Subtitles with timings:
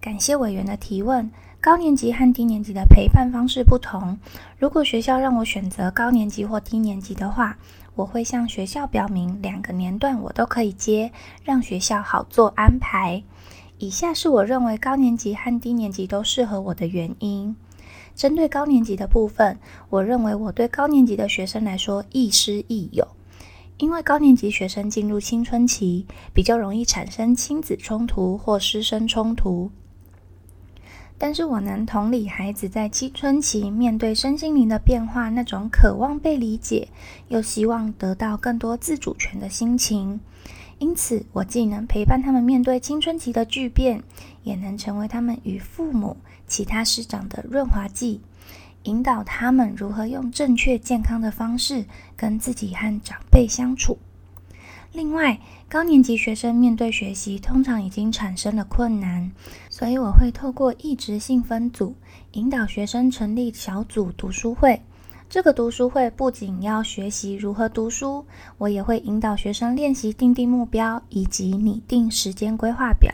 [0.00, 1.30] 感谢委员的提问。
[1.58, 4.16] 高年级和低年级的陪伴方式不同。
[4.56, 7.58] 如果学校让我选择高年级或低年级的话，
[7.96, 11.10] 我会向学校表明两个年段我都可以接，
[11.42, 13.24] 让学校好做安排。
[13.78, 17.56] 以下是我认为高年级和低年级都适合我的原因。
[18.14, 19.58] 针对高年级的部分，
[19.90, 23.08] 我认为我对高年级的学生来说亦师亦友，
[23.78, 29.72] 因为高年级学生进入青春期，比较容易产生亲子冲突或师生冲突。
[31.18, 36.88] 但是我能同理孩子在青春期面对身心灵的变化，那种渴望被理解，
[37.28, 40.20] 又希望得到更多自主权的心情。
[40.78, 44.02] 因此，我既能陪伴他们面对青春期的巨变，
[44.42, 48.20] 也能成为他们与父母、其他师长的润滑剂，
[48.82, 53.96] 引导他们如何用正确、健康的方式跟自己和长辈相处。
[54.96, 59.30] 另外，高年级学生面对学习，通常已经产生了困难，
[59.68, 61.94] 所以我会透过一直性分组，
[62.32, 64.80] 引导学生成立小组读书会。
[65.28, 68.24] 这个读书会不仅要学习如何读书，
[68.56, 73.12] 我也会引导学生练习定定目标，以及拟定时间规划表。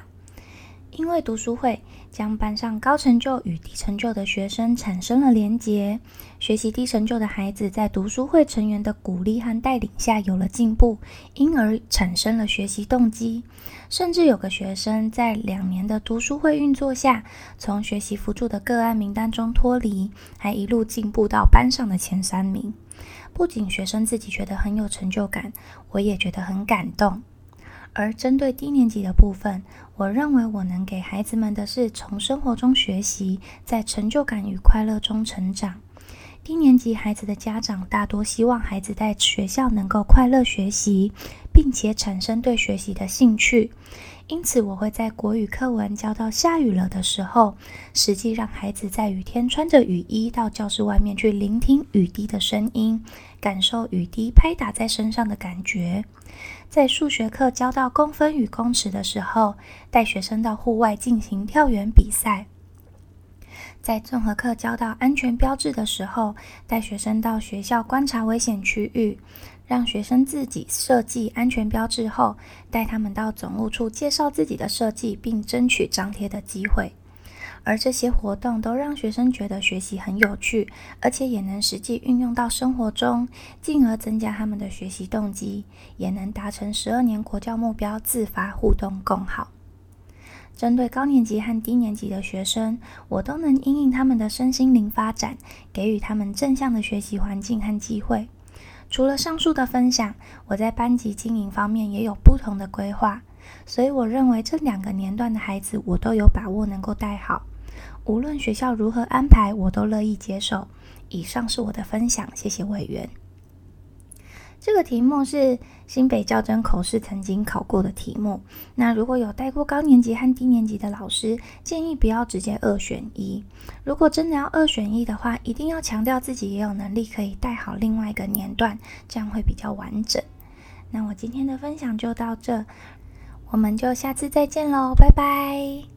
[0.92, 5.98] 因为读书会将班上高成就与低成就的学生产生了连结，
[6.38, 10.98] 学习低成就的孩子在读书会成员的鼓励和带领下有了进步，
[11.34, 13.42] 因而产生了学习动机。
[13.88, 17.24] 甚至有个学生在两年的读书会运作下，
[17.56, 22.72] 从学习辅助的个案名单中脱离，还一路进步到班上的前三名。
[23.32, 25.52] 不仅学生自己觉得很有成就感，
[25.90, 27.22] 我也觉得很感动。
[27.94, 29.62] 而针对低年级的部分，
[29.96, 35.80] 我认为我能给孩子们的是从生活中学习，在成就感与快乐中成长。
[36.44, 41.12] 低年级孩子的家长大多希望孩子在学校能够快乐学习，
[41.52, 43.70] 并且产生对学习的兴趣。
[44.28, 47.56] 因此，我会在国语课文教到下雨了的时候，
[47.92, 53.04] 实际让孩子在雨天穿着雨衣到教室外面去聆听雨滴的声音，
[53.40, 56.04] 感受雨滴拍打在身上的感觉。
[56.70, 59.54] 在数学课教到公分与公尺的时候，
[59.90, 62.46] 带学生到户外进行跳远比赛；
[63.82, 66.34] 在综合课教到安全标志的时候，
[66.66, 69.18] 带学生到学校观察危险区域。
[69.72, 72.36] 让学生自己设计安全标志后，
[72.70, 76.92] 带他们到总务处介绍自己的设计，并争取张贴的机会。
[77.64, 83.26] 而这些活动都让学生觉得学习很有趣，而且也能实际运用到生活中，
[83.62, 85.64] 进而增加他们的学习动机，
[85.96, 89.48] 也能达成十二年国教目标自发互动共好。
[90.54, 92.78] 针对高年级和低年级的学生，
[93.08, 95.38] 我都能因应他们的身心灵发展，
[95.72, 98.28] 给予他们正向的学习环境和机会。
[98.92, 100.14] 除了上述的分享，
[100.44, 103.22] 我在班级经营方面也有不同的规划，
[103.64, 107.42] 所以我认为这两个年段的孩子我都有把握能够带好。
[108.04, 110.68] 无论学校如何安排，我都乐意接受。
[111.08, 113.08] 以上是我的分享，谢谢委员。
[114.64, 115.58] 这个题目是
[115.88, 118.40] 新北教真口试曾经考过的题目。
[118.76, 123.42] 那如果有带过高年级和低年级的老师，建议不要直接二选一。
[123.82, 128.78] 如果真的要二选一的话，一定要强调自己也有能力可以带好另外一个年段，
[129.08, 130.22] 这样会比较完整。
[130.92, 132.64] 那我今天的分享就到这，
[133.50, 135.92] 我们就下次再见喽，拜拜。